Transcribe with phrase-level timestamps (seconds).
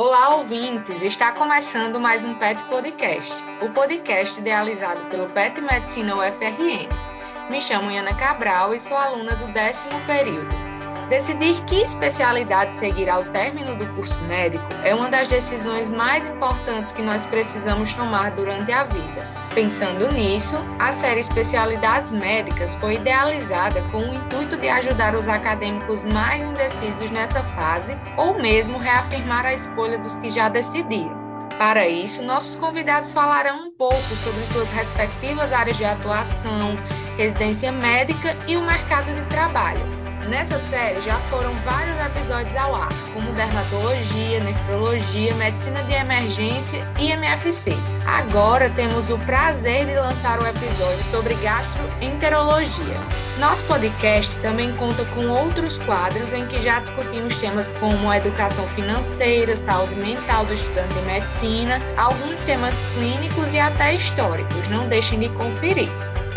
[0.00, 1.02] Olá, ouvintes!
[1.02, 6.88] Está começando mais um PET Podcast, o podcast idealizado pelo PET Medicina UFRN.
[7.50, 10.67] Me chamo Ana Cabral e sou aluna do décimo período.
[11.08, 16.92] Decidir que especialidade seguir ao término do curso médico é uma das decisões mais importantes
[16.92, 19.26] que nós precisamos tomar durante a vida.
[19.54, 26.02] Pensando nisso, a série Especialidades Médicas foi idealizada com o intuito de ajudar os acadêmicos
[26.12, 31.16] mais indecisos nessa fase ou mesmo reafirmar a escolha dos que já decidiram.
[31.58, 36.76] Para isso, nossos convidados falarão um pouco sobre suas respectivas áreas de atuação,
[37.16, 39.97] residência médica e o mercado de trabalho.
[40.28, 47.10] Nessa série já foram vários episódios ao ar, como dermatologia, nefrologia, medicina de emergência e
[47.12, 47.72] MFC.
[48.04, 52.96] Agora temos o prazer de lançar o episódio sobre gastroenterologia.
[53.38, 59.56] Nosso podcast também conta com outros quadros em que já discutimos temas como educação financeira,
[59.56, 64.68] saúde mental do estudante de medicina, alguns temas clínicos e até históricos.
[64.68, 65.88] Não deixem de conferir.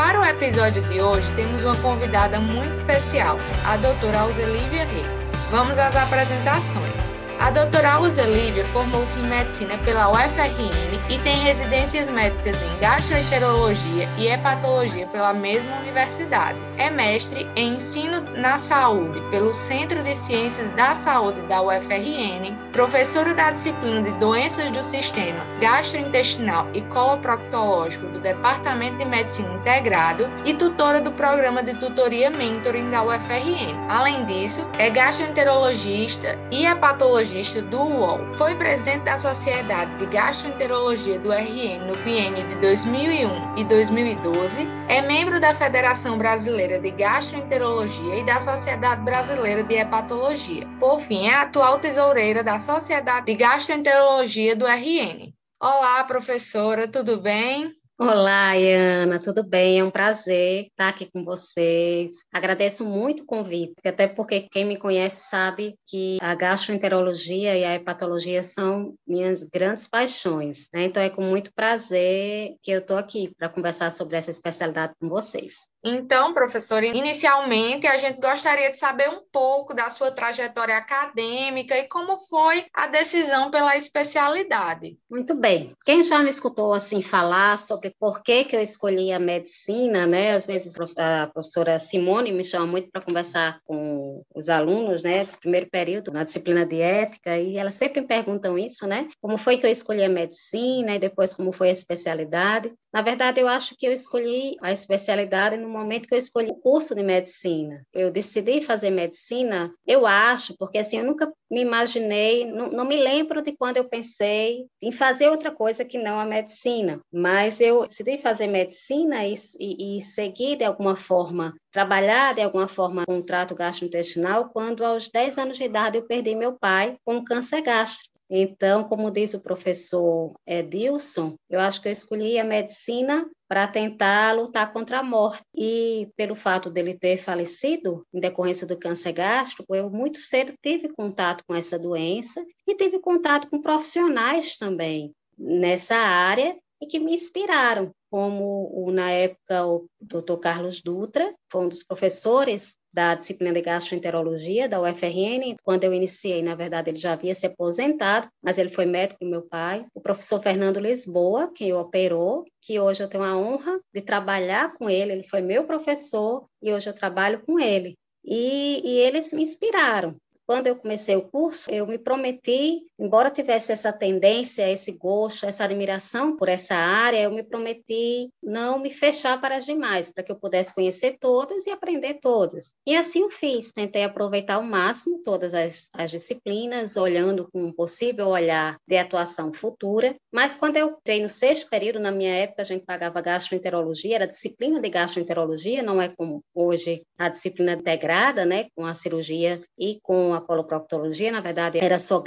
[0.03, 5.05] Para o episódio de hoje, temos uma convidada muito especial, a doutora Alzelívia Rei.
[5.51, 7.10] Vamos às apresentações.
[7.41, 14.07] A doutora Uza Lívia formou-se em medicina pela UFRN e tem residências médicas em gastroenterologia
[14.15, 16.59] e hepatologia pela mesma universidade.
[16.77, 23.33] É mestre em ensino na saúde pelo Centro de Ciências da Saúde da UFRN, professora
[23.33, 30.53] da disciplina de doenças do sistema gastrointestinal e coloproctológico do Departamento de Medicina Integrado e
[30.53, 33.75] tutora do programa de tutoria mentoring da UFRN.
[33.89, 37.30] Além disso, é gastroenterologista e hepatologista
[37.69, 38.33] do UOL.
[38.33, 45.01] Foi presidente da Sociedade de Gastroenterologia do RN no biênio de 2001 e 2012, é
[45.01, 50.67] membro da Federação Brasileira de Gastroenterologia e da Sociedade Brasileira de Hepatologia.
[50.77, 55.33] Por fim, é atual tesoureira da Sociedade de Gastroenterologia do RN.
[55.57, 57.80] Olá, professora, tudo bem?
[58.03, 59.79] Olá, Ana, tudo bem?
[59.79, 62.09] É um prazer estar aqui com vocês.
[62.33, 67.75] Agradeço muito o convite, até porque quem me conhece sabe que a gastroenterologia e a
[67.75, 70.65] hepatologia são minhas grandes paixões.
[70.73, 70.85] Né?
[70.85, 75.07] Então, é com muito prazer que eu estou aqui para conversar sobre essa especialidade com
[75.07, 75.67] vocês.
[75.83, 81.87] Então, professora, inicialmente a gente gostaria de saber um pouco da sua trajetória acadêmica e
[81.87, 84.97] como foi a decisão pela especialidade.
[85.09, 85.75] Muito bem.
[85.85, 90.33] Quem já me escutou assim falar sobre por que, que eu escolhi a medicina, né?
[90.33, 95.37] Às vezes a professora Simone me chama muito para conversar com os alunos, né, do
[95.37, 99.07] primeiro período na disciplina de ética, e elas sempre me perguntam isso, né?
[99.21, 102.71] Como foi que eu escolhi a medicina e depois como foi a especialidade?
[102.93, 106.55] Na verdade, eu acho que eu escolhi a especialidade no momento que eu escolhi o
[106.55, 107.85] curso de medicina.
[107.93, 112.97] Eu decidi fazer medicina, eu acho, porque assim, eu nunca me imaginei, não, não me
[112.97, 117.80] lembro de quando eu pensei em fazer outra coisa que não a medicina, mas eu
[117.87, 123.19] decidi fazer medicina e, e, e seguir de alguma forma, trabalhar de alguma forma com
[123.19, 127.61] o trato gastrointestinal quando aos 10 anos de idade eu perdi meu pai com câncer
[127.61, 128.11] gástrico.
[128.33, 134.33] Então, como diz o professor Edilson, eu acho que eu escolhi a medicina para tentar
[134.33, 135.43] lutar contra a morte.
[135.53, 140.87] E pelo fato dele ter falecido em decorrência do câncer gástrico, eu muito cedo tive
[140.87, 147.13] contato com essa doença e tive contato com profissionais também nessa área e que me
[147.13, 150.37] inspiraram, como na época o Dr.
[150.41, 155.55] Carlos Dutra, foi um dos professores da disciplina de gastroenterologia da UFRN.
[155.63, 159.29] Quando eu iniciei, na verdade, ele já havia se aposentado, mas ele foi médico do
[159.29, 159.85] meu pai.
[159.93, 164.73] O professor Fernando Lisboa, que o operou, que hoje eu tenho a honra de trabalhar
[164.73, 165.13] com ele.
[165.13, 167.95] Ele foi meu professor e hoje eu trabalho com ele.
[168.25, 170.15] E, e eles me inspiraram.
[170.45, 175.63] Quando eu comecei o curso, eu me prometi, embora tivesse essa tendência, esse gosto, essa
[175.63, 180.31] admiração por essa área, eu me prometi não me fechar para as demais, para que
[180.31, 182.75] eu pudesse conhecer todas e aprender todas.
[182.85, 187.73] E assim eu fiz, tentei aproveitar ao máximo todas as, as disciplinas, olhando com um
[187.73, 190.15] possível olhar de atuação futura.
[190.31, 194.27] Mas quando eu entrei no sexto período, na minha época, a gente pagava gastroenterologia, era
[194.27, 199.99] disciplina de gastroenterologia, não é como hoje a disciplina integrada, né, com a cirurgia e
[200.03, 202.19] com a coloproctologia, na verdade era só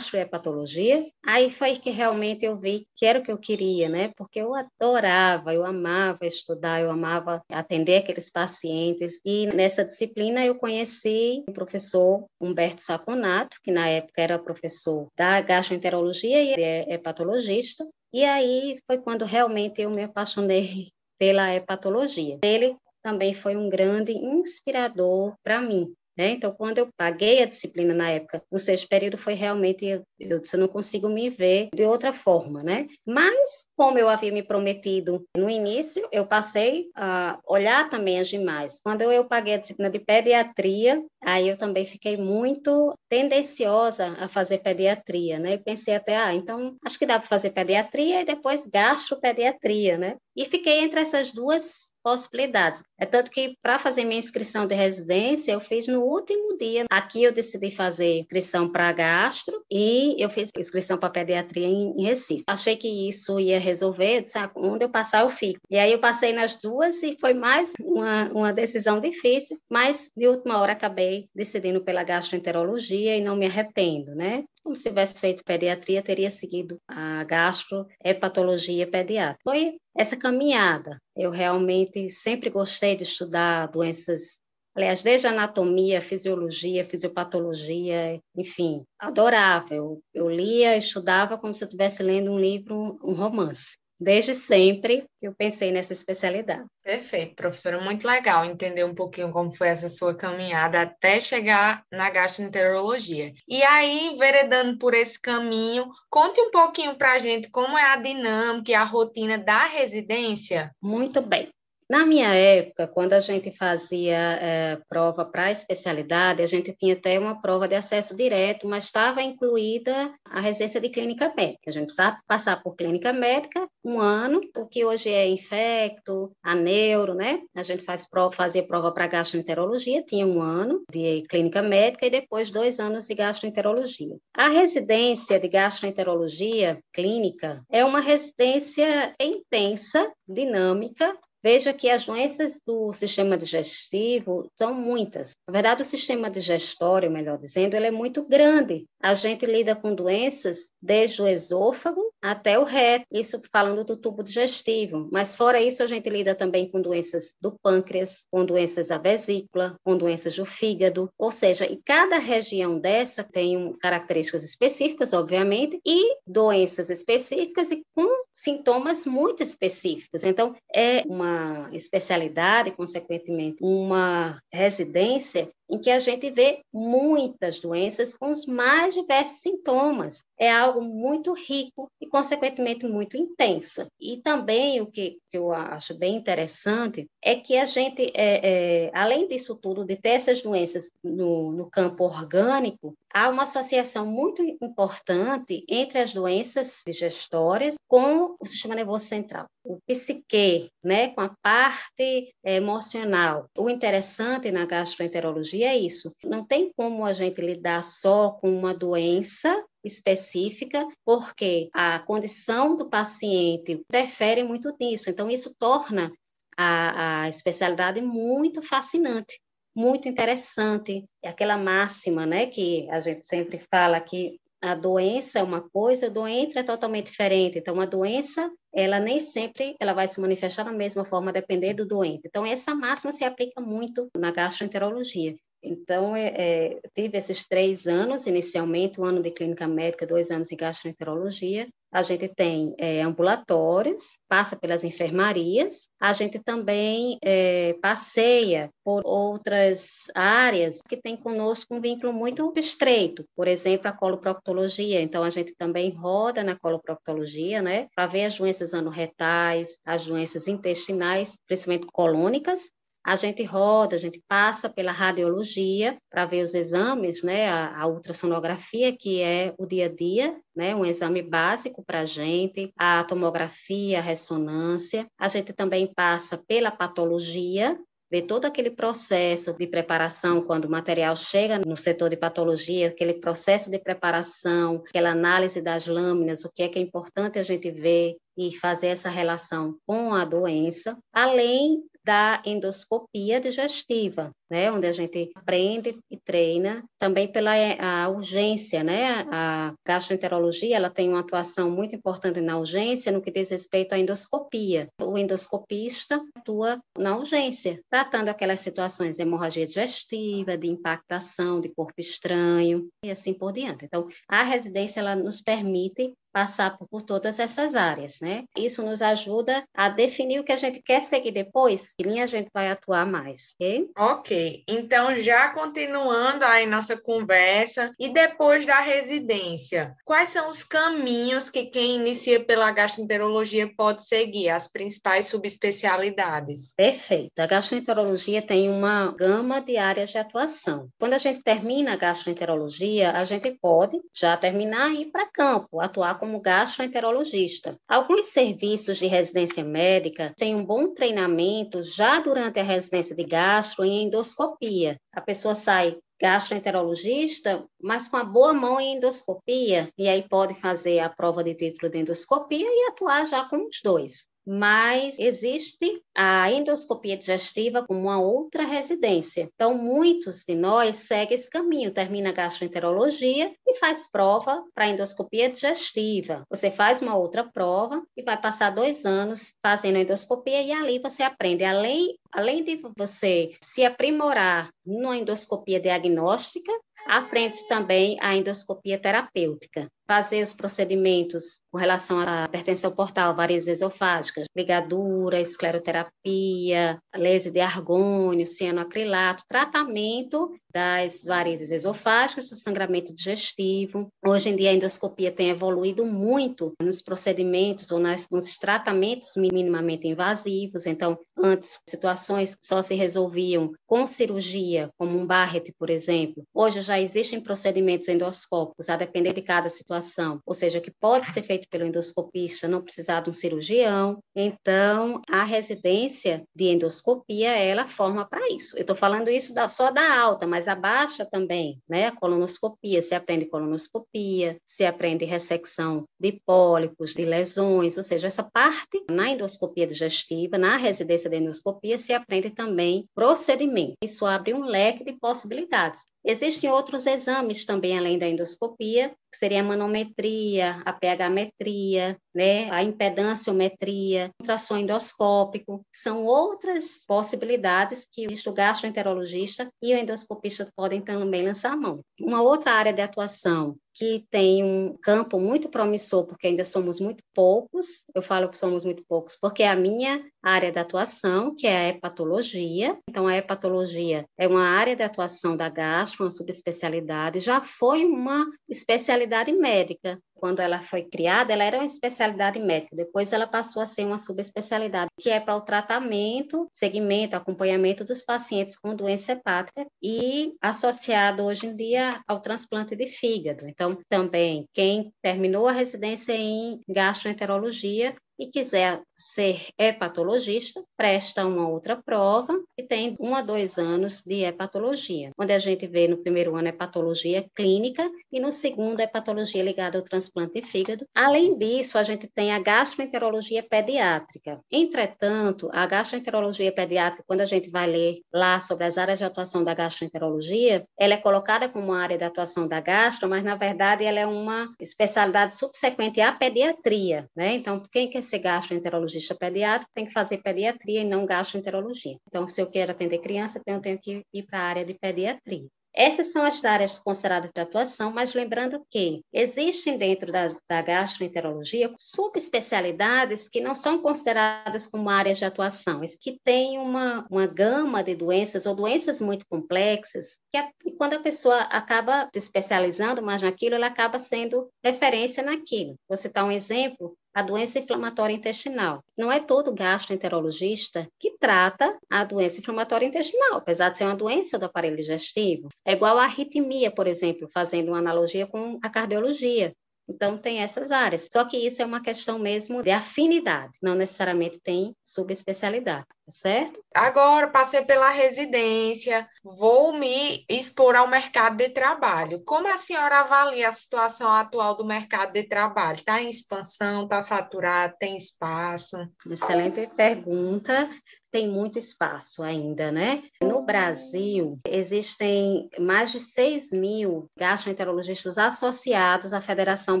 [0.40, 1.06] gastrohepatologia.
[1.24, 4.12] Aí foi que realmente eu vi que era o que eu queria, né?
[4.16, 9.20] Porque eu adorava, eu amava estudar, eu amava atender aqueles pacientes.
[9.24, 15.40] E nessa disciplina eu conheci o professor Humberto Saconato, que na época era professor da
[15.40, 17.86] gastroenterologia e é hepatologista.
[18.12, 20.88] E aí foi quando realmente eu me apaixonei
[21.18, 22.38] pela hepatologia.
[22.42, 26.32] Ele também foi um grande inspirador para mim Né?
[26.32, 30.38] Então, quando eu paguei a disciplina na época, no sexto período, foi realmente, eu, eu
[30.38, 32.86] disse, eu não consigo me ver de outra forma, né?
[33.06, 38.78] Mas, como eu havia me prometido no início, eu passei a olhar também as demais.
[38.84, 44.28] Quando eu, eu paguei a disciplina de pediatria, aí eu também fiquei muito tendenciosa a
[44.28, 45.54] fazer pediatria, né?
[45.54, 50.16] Eu pensei até, ah, então acho que dá para fazer pediatria e depois gastropediatria, né?
[50.36, 52.82] E fiquei entre essas duas possibilidades.
[52.98, 56.84] É tanto que para fazer minha inscrição de residência, eu fiz no último dia.
[56.90, 62.44] Aqui eu decidi fazer inscrição para gastro e eu fiz inscrição para pediatria em, Recife.
[62.46, 65.60] Achei que isso ia resolver, disse, ah, onde eu passar eu fico.
[65.70, 70.26] E aí eu passei nas duas e foi mais uma, uma decisão difícil, mas de
[70.26, 74.44] última hora acabei decidindo pela gastroenterologia e não me arrependo, né?
[74.62, 79.40] Como se tivesse feito pediatria, teria seguido a gastrohepatologia pediátrica.
[79.42, 80.98] Foi essa caminhada.
[81.16, 84.38] Eu realmente sempre gostei de estudar doenças,
[84.74, 89.74] aliás, desde anatomia, fisiologia, fisiopatologia, enfim, adorava.
[89.74, 95.04] Eu, eu lia, estudava como se eu estivesse lendo um livro, um romance desde sempre
[95.20, 96.64] eu pensei nessa especialidade.
[96.82, 102.08] Perfeito, professora, muito legal entender um pouquinho como foi essa sua caminhada até chegar na
[102.08, 103.32] gastroenterologia.
[103.46, 107.96] E aí, veredando por esse caminho, conte um pouquinho para a gente como é a
[107.96, 110.70] dinâmica e a rotina da residência.
[110.80, 111.50] Muito bem.
[111.90, 117.18] Na minha época, quando a gente fazia é, prova para especialidade, a gente tinha até
[117.18, 121.64] uma prova de acesso direto, mas estava incluída a residência de clínica médica.
[121.66, 126.54] A gente precisava passar por clínica médica um ano, o que hoje é infecto, a
[126.54, 127.40] neuro, né?
[127.56, 132.10] A gente faz prova, fazia prova para gastroenterologia, tinha um ano de clínica médica e
[132.10, 134.16] depois dois anos de gastroenterologia.
[134.32, 142.92] A residência de gastroenterologia clínica é uma residência intensa, dinâmica, Veja que as doenças do
[142.92, 145.32] sistema digestivo são muitas.
[145.48, 148.84] Na verdade, o sistema digestório, melhor dizendo, ele é muito grande.
[149.02, 154.22] A gente lida com doenças desde o esôfago até o reto, isso falando do tubo
[154.22, 155.08] digestivo.
[155.10, 159.74] Mas fora isso, a gente lida também com doenças do pâncreas, com doenças da vesícula,
[159.82, 161.08] com doenças do fígado.
[161.18, 168.08] Ou seja, e cada região dessa tem características específicas, obviamente, e doenças específicas e com
[168.34, 170.24] sintomas muito específicos.
[170.24, 171.29] Então, é uma
[171.72, 179.40] especialidade, consequentemente, uma residência em que a gente vê muitas doenças com os mais diversos
[179.40, 180.24] sintomas.
[180.38, 183.86] É algo muito rico e, consequentemente, muito intensa.
[184.00, 189.28] E também o que, eu acho bem interessante é que a gente, é, é, além
[189.28, 195.64] disso tudo, de ter essas doenças no, no campo orgânico, há uma associação muito importante
[195.68, 202.32] entre as doenças digestórias com o sistema nervoso central, o psique, né, com a parte
[202.44, 203.46] emocional.
[203.58, 206.14] O interessante na gastroenterologia é isso.
[206.24, 212.88] Não tem como a gente lidar só com uma doença específica, porque a condição do
[212.88, 215.10] paciente interfere muito nisso.
[215.10, 216.12] Então, isso torna
[216.56, 219.38] a, a especialidade muito fascinante
[219.74, 221.04] muito interessante.
[221.22, 226.08] É aquela máxima, né, que a gente sempre fala que a doença é uma coisa,
[226.08, 227.58] o doente é totalmente diferente.
[227.58, 231.86] Então, a doença, ela nem sempre ela vai se manifestar da mesma forma, depender do
[231.86, 232.22] doente.
[232.26, 235.34] Então, essa máxima se aplica muito na gastroenterologia.
[235.62, 240.48] Então, é, é, tive esses três anos, inicialmente, um ano de clínica médica, dois anos
[240.48, 241.68] de gastroenterologia.
[241.92, 250.04] A gente tem é, ambulatórios, passa pelas enfermarias, a gente também é, passeia por outras
[250.14, 255.02] áreas que tem conosco um vínculo muito estreito, por exemplo, a coloproctologia.
[255.02, 260.46] Então, a gente também roda na coloproctologia, né, para ver as doenças anorretais, as doenças
[260.46, 262.70] intestinais, principalmente colônicas,
[263.04, 267.86] a gente roda, a gente passa pela radiologia para ver os exames, né, a, a,
[267.86, 273.02] ultrassonografia, que é o dia a dia, né, um exame básico para a gente, a
[273.04, 275.06] tomografia, a ressonância.
[275.18, 277.78] A gente também passa pela patologia,
[278.10, 283.14] ver todo aquele processo de preparação quando o material chega no setor de patologia, aquele
[283.14, 287.70] processo de preparação, aquela análise das lâminas, o que é que é importante a gente
[287.70, 294.92] ver e fazer essa relação com a doença, além da endoscopia digestiva, né, onde a
[294.92, 299.24] gente aprende e treina também pela a urgência, né?
[299.30, 303.98] A gastroenterologia, ela tem uma atuação muito importante na urgência no que diz respeito à
[303.98, 304.88] endoscopia.
[305.00, 311.94] O endoscopista atua na urgência, tratando aquelas situações de hemorragia digestiva, de impactação, de corpo
[311.98, 313.84] estranho e assim por diante.
[313.84, 318.44] Então, a residência ela nos permite passar por, todas essas áreas, né?
[318.56, 322.26] Isso nos ajuda a definir o que a gente quer seguir depois, que linha a
[322.26, 323.90] gente vai atuar mais, ok?
[323.96, 331.48] Ok, então já continuando aí nossa conversa, e depois da residência, quais são os caminhos
[331.50, 336.74] que quem inicia pela gastroenterologia pode seguir, as principais subespecialidades?
[336.76, 340.88] Perfeito, a gastroenterologia tem uma gama de áreas de atuação.
[340.98, 345.80] Quando a gente termina a gastroenterologia, a gente pode já terminar e ir para campo,
[345.80, 347.76] atuar como gastroenterologista.
[347.88, 353.84] Alguns serviços de residência médica têm um bom treinamento já durante a residência de gastro
[353.84, 354.98] em endoscopia.
[355.12, 360.98] A pessoa sai gastroenterologista, mas com a boa mão em endoscopia, e aí pode fazer
[360.98, 366.50] a prova de título de endoscopia e atuar já com os dois mas existe a
[366.50, 369.48] endoscopia digestiva como uma outra residência.
[369.54, 375.48] Então, muitos de nós seguem esse caminho, termina a gastroenterologia e faz prova para endoscopia
[375.48, 376.42] digestiva.
[376.50, 381.22] Você faz uma outra prova e vai passar dois anos fazendo endoscopia e ali você
[381.22, 386.72] aprende, além, além de você se aprimorar numa endoscopia diagnóstica,
[387.06, 394.46] aprende também a endoscopia terapêutica fazer os procedimentos com relação à hipertensão portal, varizes esofágicas,
[394.56, 404.08] ligadura, escleroterapia, lese de argônio, cianoacrilato, tratamento das varizes esofágicas, do sangramento digestivo.
[404.26, 410.08] Hoje em dia a endoscopia tem evoluído muito nos procedimentos ou nas, nos tratamentos minimamente
[410.08, 410.86] invasivos.
[410.86, 416.44] Então, antes, situações que só se resolviam com cirurgia, como um Barrett, por exemplo.
[416.54, 421.26] Hoje já existem procedimentos endoscópicos, a depender de cada situação situação, ou seja, que pode
[421.26, 424.22] ser feito pelo endoscopista, não precisar de um cirurgião.
[424.34, 428.76] Então, a residência de endoscopia, ela forma para isso.
[428.76, 432.06] Eu estou falando isso da, só da alta, mas a baixa também, né?
[432.06, 438.42] A colonoscopia, se aprende colonoscopia, se aprende ressecção de pólipos, de lesões, ou seja, essa
[438.42, 443.94] parte na endoscopia digestiva, na residência de endoscopia, se aprende também procedimento.
[444.02, 446.02] Isso abre um leque de possibilidades.
[446.24, 452.82] Existem outros exames também, além da endoscopia, que seria a manometria, a pH-metria, né, a
[452.82, 461.72] impedanciometria, ultrassom endoscópico, são outras possibilidades que o gastroenterologista e o endoscopista podem também lançar
[461.72, 462.00] a mão.
[462.20, 467.22] Uma outra área de atuação que tem um campo muito promissor, porque ainda somos muito
[467.34, 471.66] poucos, eu falo que somos muito poucos, porque é a minha área de atuação, que
[471.66, 472.98] é a hepatologia.
[473.08, 478.46] Então, a hepatologia é uma área de atuação da gastro, uma subespecialidade, já foi uma
[478.68, 483.86] especialidade médica, quando ela foi criada, ela era uma especialidade médica, depois ela passou a
[483.86, 489.86] ser uma subespecialidade, que é para o tratamento, segmento, acompanhamento dos pacientes com doença hepática
[490.02, 493.68] e associado hoje em dia ao transplante de fígado.
[493.68, 501.94] Então, também, quem terminou a residência em gastroenterologia e quiser ser hepatologista, presta uma outra
[501.94, 506.56] prova e tem um a dois anos de hepatologia, onde a gente vê no primeiro
[506.56, 511.04] ano hepatologia clínica e no segundo hepatologia ligada ao transplante de fígado.
[511.14, 514.58] Além disso, a gente tem a gastroenterologia pediátrica.
[514.72, 519.62] Entretanto, a gastroenterologia pediátrica, quando a gente vai ler lá sobre as áreas de atuação
[519.62, 524.18] da gastroenterologia, ela é colocada como área de atuação da gastro, mas na verdade ela
[524.18, 527.54] é uma especialidade subsequente à pediatria, né?
[527.54, 532.16] Então, quem quer ser gastroenterologista pediátrico, tem que fazer pediatria e não gastroenterologia.
[532.26, 534.94] Então, se eu quero atender criança, então eu tenho que ir para a área de
[534.94, 535.68] pediatria.
[535.92, 541.92] Essas são as áreas consideradas de atuação, mas lembrando que existem dentro da, da gastroenterologia
[541.98, 548.14] subespecialidades que não são consideradas como áreas de atuação, que têm uma, uma gama de
[548.14, 553.74] doenças ou doenças muito complexas, que a, quando a pessoa acaba se especializando mais naquilo,
[553.74, 555.94] ela acaba sendo referência naquilo.
[556.08, 559.02] Vou citar um exemplo, a doença inflamatória intestinal.
[559.16, 564.58] Não é todo gastroenterologista que trata a doença inflamatória intestinal, apesar de ser uma doença
[564.58, 565.68] do aparelho digestivo.
[565.84, 569.72] É igual a arritmia, por exemplo, fazendo uma analogia com a cardiologia.
[570.08, 571.28] Então, tem essas áreas.
[571.30, 576.80] Só que isso é uma questão mesmo de afinidade, não necessariamente tem subespecialidade, certo?
[576.94, 582.42] Agora, passei pela residência, vou me expor ao mercado de trabalho.
[582.44, 585.98] Como a senhora avalia a situação atual do mercado de trabalho?
[585.98, 588.96] Está em expansão, está saturado, tem espaço?
[589.26, 590.88] Excelente pergunta
[591.30, 593.22] tem muito espaço ainda, né?
[593.42, 600.00] No Brasil, existem mais de 6 mil gastroenterologistas associados à Federação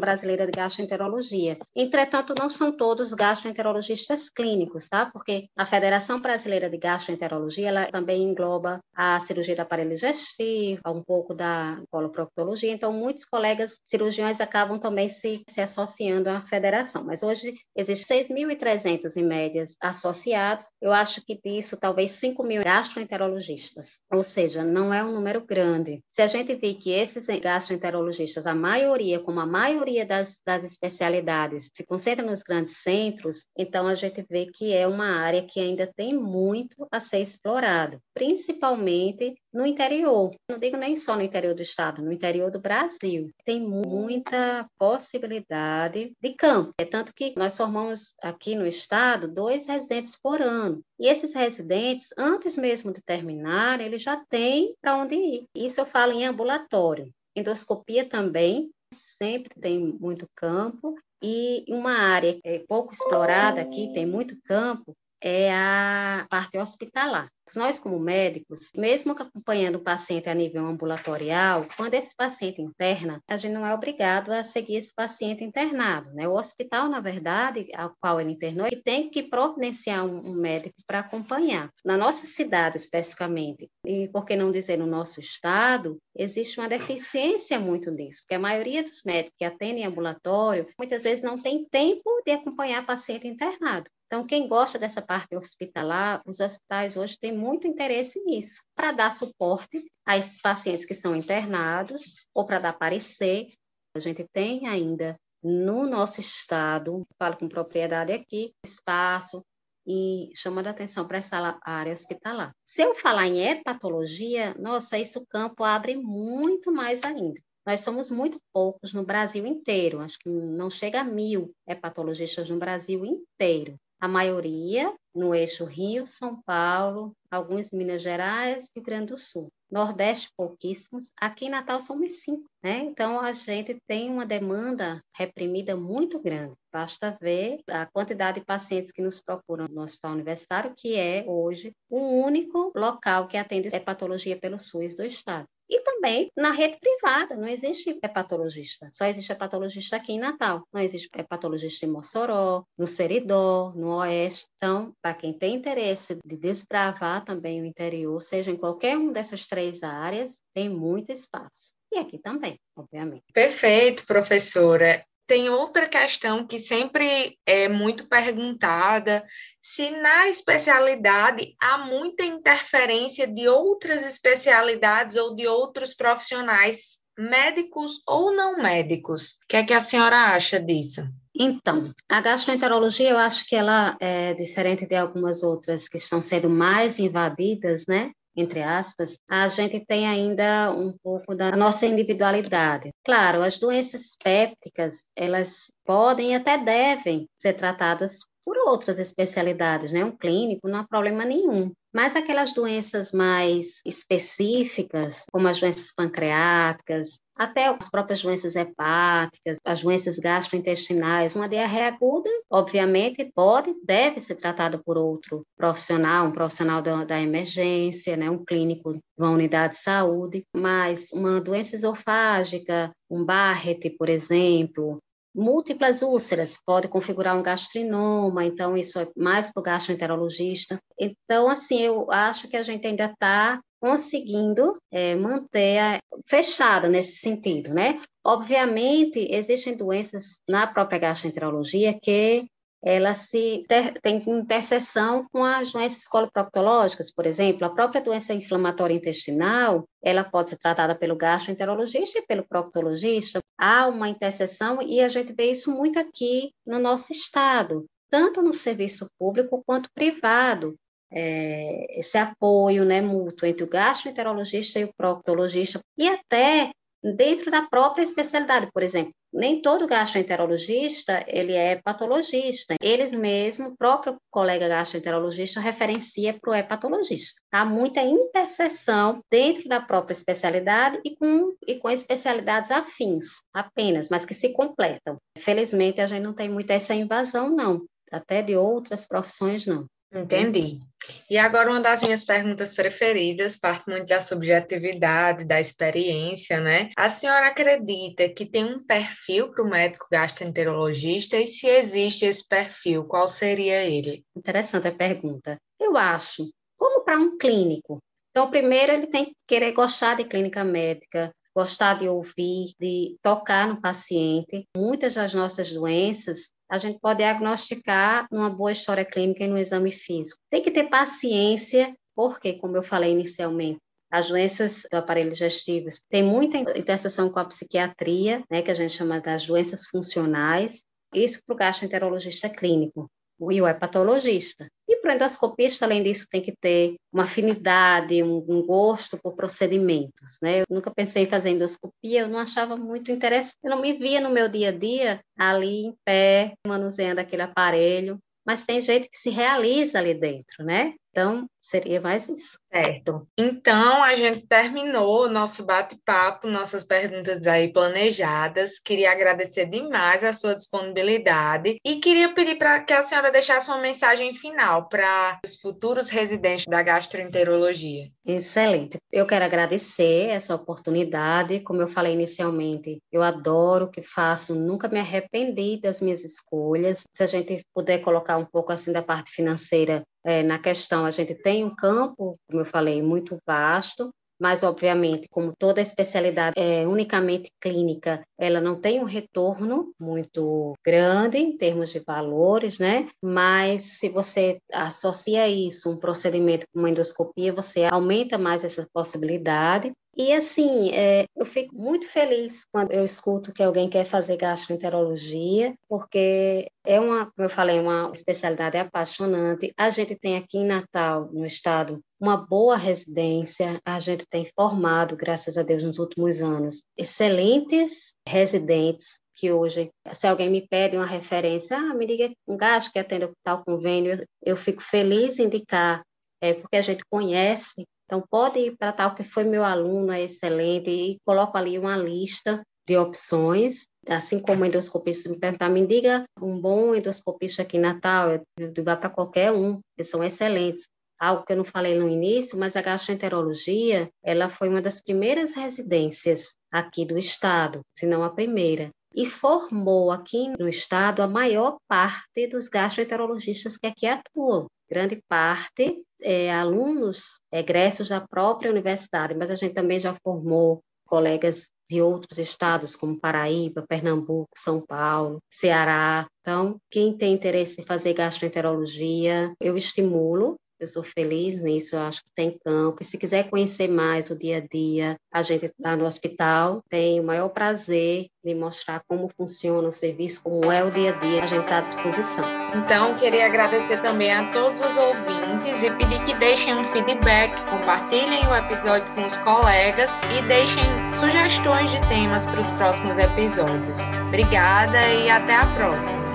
[0.00, 1.58] Brasileira de Gastroenterologia.
[1.74, 5.06] Entretanto, não são todos gastroenterologistas clínicos, tá?
[5.06, 11.02] Porque a Federação Brasileira de Gastroenterologia, ela também engloba a cirurgia do aparelho digestivo, um
[11.02, 17.22] pouco da coloproctologia, então muitos colegas cirurgiões acabam também se, se associando à federação, mas
[17.22, 24.22] hoje existem 6.300 em médias associados, eu acho que disso talvez 5 mil gastroenterologistas, ou
[24.22, 26.02] seja, não é um número grande.
[26.12, 31.70] Se a gente vê que esses gastroenterologistas, a maioria, como a maioria das, das especialidades,
[31.74, 35.90] se concentra nos grandes centros, então a gente vê que é uma área que ainda
[35.96, 40.34] tem muito a ser explorado, principalmente no interior.
[40.48, 43.30] Não digo nem só no interior do estado, no interior do Brasil.
[43.44, 46.72] Tem muita possibilidade de campo.
[46.78, 50.82] É tanto que nós formamos aqui no estado dois residentes por ano.
[50.98, 55.46] E esses residentes, antes mesmo de terminar, eles já têm para onde ir.
[55.54, 57.12] Isso eu falo em ambulatório.
[57.34, 60.94] Endoscopia também, sempre tem muito campo.
[61.22, 67.28] E uma área é pouco explorada aqui, tem muito campo, é a parte hospitalar.
[67.56, 73.36] Nós, como médicos, mesmo acompanhando o paciente a nível ambulatorial, quando esse paciente interna, a
[73.36, 76.12] gente não é obrigado a seguir esse paciente internado.
[76.12, 76.28] Né?
[76.28, 81.00] O hospital, na verdade, ao qual ele internou, ele tem que providenciar um, médico para
[81.00, 81.68] acompanhar.
[81.84, 87.58] Na nossa cidade, especificamente, e por que não dizer no nosso estado, existe uma deficiência
[87.58, 92.22] muito nisso, porque a maioria dos médicos que atendem ambulatório, muitas vezes não tem tempo
[92.24, 93.90] de acompanhar paciente internado.
[94.12, 99.12] Então, quem gosta dessa parte hospitalar, os hospitais hoje têm muito interesse nisso, para dar
[99.12, 103.46] suporte a esses pacientes que são internados ou para dar parecer.
[103.94, 109.44] A gente tem ainda no nosso estado, falo com propriedade aqui, espaço
[109.86, 112.50] e chamando a atenção para essa área hospitalar.
[112.66, 117.40] Se eu falar em hepatologia, nossa, isso o campo abre muito mais ainda.
[117.64, 122.58] Nós somos muito poucos no Brasil inteiro, acho que não chega a mil hepatologistas no
[122.58, 129.06] Brasil inteiro a maioria no eixo Rio, São Paulo, alguns Minas Gerais e Rio Grande
[129.06, 129.52] do Sul.
[129.70, 131.12] Nordeste, pouquíssimos.
[131.16, 132.78] Aqui em Natal somos cinco, né?
[132.78, 136.54] Então a gente tem uma demanda reprimida muito grande.
[136.72, 141.72] Basta ver a quantidade de pacientes que nos procuram no Hospital Universitário, que é hoje
[141.88, 145.46] o único local que atende hepatologia pelo SUS do Estado.
[145.70, 148.88] E também na rede privada, não existe hepatologista.
[148.90, 150.66] Só existe hepatologista aqui em Natal.
[150.72, 154.48] Não existe hepatologista em Mossoró, no Seridó, no Oeste.
[154.56, 159.46] Então, para quem tem interesse de desbravar também o interior, seja em qualquer uma dessas
[159.46, 161.72] três áreas, tem muito espaço.
[161.92, 163.24] E aqui também, obviamente.
[163.32, 165.04] Perfeito, professora.
[165.30, 169.24] Tem outra questão que sempre é muito perguntada,
[169.62, 178.34] se na especialidade há muita interferência de outras especialidades ou de outros profissionais, médicos ou
[178.34, 179.34] não médicos.
[179.44, 181.02] O que é que a senhora acha disso?
[181.32, 186.50] Então, a gastroenterologia eu acho que ela é diferente de algumas outras que estão sendo
[186.50, 188.10] mais invadidas, né?
[188.36, 192.90] Entre aspas, a gente tem ainda um pouco da nossa individualidade.
[193.04, 200.04] Claro, as doenças pépticas, elas podem e até devem ser tratadas por outras especialidades, né?
[200.04, 201.72] Um clínico não há problema nenhum.
[201.92, 209.82] Mas aquelas doenças mais específicas, como as doenças pancreáticas, até as próprias doenças hepáticas, as
[209.82, 216.82] doenças gastrointestinais, uma diarreia aguda, obviamente, pode, deve ser tratado por outro profissional, um profissional
[216.82, 222.92] da, da emergência, né, um clínico de uma unidade de saúde, mas uma doença esofágica,
[223.10, 224.98] um Barrett, por exemplo,
[225.34, 230.78] Múltiplas úlceras pode configurar um gastrinoma, então isso é mais para o gastroenterologista.
[230.98, 237.18] Então, assim, eu acho que a gente ainda está conseguindo é, manter a, fechada nesse
[237.18, 238.00] sentido, né?
[238.24, 242.46] Obviamente, existem doenças na própria gastroenterologia que
[242.82, 248.94] ela se ter, tem interseção com as doenças coloproctológicas, por exemplo, a própria doença inflamatória
[248.94, 253.40] intestinal, ela pode ser tratada pelo gastroenterologista e pelo proctologista.
[253.58, 258.54] Há uma interseção e a gente vê isso muito aqui no nosso estado, tanto no
[258.54, 260.74] serviço público quanto privado.
[261.12, 266.70] É, esse apoio né, mútuo entre o gastroenterologista e o proctologista, e até
[267.02, 269.12] dentro da própria especialidade, por exemplo.
[269.32, 272.74] Nem todo gastroenterologista, ele é patologista.
[272.82, 277.40] Eles mesmo, o próprio colega gastroenterologista referencia para o hepatologista.
[277.52, 284.26] Há muita interseção dentro da própria especialidade e com, e com especialidades afins, apenas, mas
[284.26, 285.16] que se completam.
[285.38, 287.84] Felizmente, a gente não tem muito essa invasão, não.
[288.10, 289.86] Até de outras profissões, não.
[290.12, 290.80] Entendi.
[291.28, 296.90] E agora uma das minhas perguntas preferidas, parte muito da subjetividade, da experiência, né?
[296.96, 302.46] A senhora acredita que tem um perfil para o médico gastroenterologista e se existe esse
[302.46, 304.24] perfil, qual seria ele?
[304.36, 305.56] Interessante a pergunta.
[305.80, 307.98] Eu acho, como para um clínico.
[308.30, 313.66] Então, primeiro, ele tem que querer gostar de clínica médica, gostar de ouvir, de tocar
[313.66, 314.64] no paciente.
[314.76, 319.90] Muitas das nossas doenças a gente pode diagnosticar numa boa história clínica e no exame
[319.90, 320.40] físico.
[320.48, 323.78] Tem que ter paciência, porque, como eu falei inicialmente,
[324.10, 328.92] as doenças do aparelho digestivo têm muita interseção com a psiquiatria, né, que a gente
[328.92, 333.10] chama das doenças funcionais, isso para o gastroenterologista clínico
[333.50, 334.68] e o hepatologista.
[335.02, 340.60] Para endoscopista, além disso, tem que ter uma afinidade, um, um, gosto por procedimentos, né?
[340.60, 344.20] Eu nunca pensei em fazer endoscopia, eu não achava muito interessante, eu não me via
[344.20, 349.16] no meu dia a dia ali em pé, manuseando aquele aparelho, mas tem gente que
[349.16, 350.94] se realiza ali dentro, né?
[351.20, 352.58] Então, seria mais isso.
[352.72, 353.28] Certo.
[353.36, 358.78] Então, a gente terminou o nosso bate-papo, nossas perguntas aí planejadas.
[358.78, 363.82] Queria agradecer demais a sua disponibilidade e queria pedir para que a senhora deixasse uma
[363.82, 368.08] mensagem final para os futuros residentes da gastroenterologia.
[368.24, 368.96] Excelente.
[369.12, 371.60] Eu quero agradecer essa oportunidade.
[371.60, 377.02] Como eu falei inicialmente, eu adoro o que faço, nunca me arrependi das minhas escolhas.
[377.12, 381.10] Se a gente puder colocar um pouco assim da parte financeira é, na questão, a
[381.10, 386.86] gente tem um campo, como eu falei, muito vasto, mas obviamente, como toda especialidade é
[386.86, 393.06] unicamente clínica, ela não tem um retorno muito grande em termos de valores, né?
[393.22, 399.92] Mas se você associa isso um procedimento como endoscopia, você aumenta mais essa possibilidade.
[400.16, 405.74] E assim, é, eu fico muito feliz quando eu escuto que alguém quer fazer gastroenterologia,
[405.88, 409.72] porque é uma, como eu falei, uma especialidade apaixonante.
[409.76, 413.80] A gente tem aqui em Natal, no estado, uma boa residência.
[413.84, 420.26] A gente tem formado, graças a Deus, nos últimos anos, excelentes residentes que hoje, se
[420.26, 424.56] alguém me pede uma referência, ah, me diga um gasto que atende tal convênio, eu
[424.56, 426.02] fico feliz em indicar,
[426.42, 430.22] é, porque a gente conhece então, pode ir para tal que foi meu aluno, é
[430.22, 436.24] excelente, e coloco ali uma lista de opções, assim como endoscopista me perguntar, me diga
[436.40, 440.88] um bom endoscopista aqui em Natal, eu digo para qualquer um, que são excelentes.
[441.20, 445.54] Algo que eu não falei no início, mas a gastroenterologia, ela foi uma das primeiras
[445.54, 451.76] residências aqui do estado, se não a primeira e formou aqui no estado a maior
[451.88, 454.66] parte dos gastroenterologistas que aqui atuam.
[454.88, 461.70] Grande parte é, alunos egressos da própria universidade, mas a gente também já formou colegas
[461.88, 466.26] de outros estados, como Paraíba, Pernambuco, São Paulo, Ceará.
[466.40, 472.22] Então, quem tem interesse em fazer gastroenterologia, eu estimulo eu sou feliz nisso, eu acho
[472.22, 472.98] que tem campo.
[473.00, 477.20] E se quiser conhecer mais o dia a dia, a gente está no hospital, tem
[477.20, 481.42] o maior prazer de mostrar como funciona o serviço, como é o dia a dia,
[481.42, 482.44] a gente está à disposição.
[482.74, 488.46] Então, queria agradecer também a todos os ouvintes e pedir que deixem um feedback, compartilhem
[488.46, 493.98] o episódio com os colegas e deixem sugestões de temas para os próximos episódios.
[494.28, 496.29] Obrigada e até a próxima!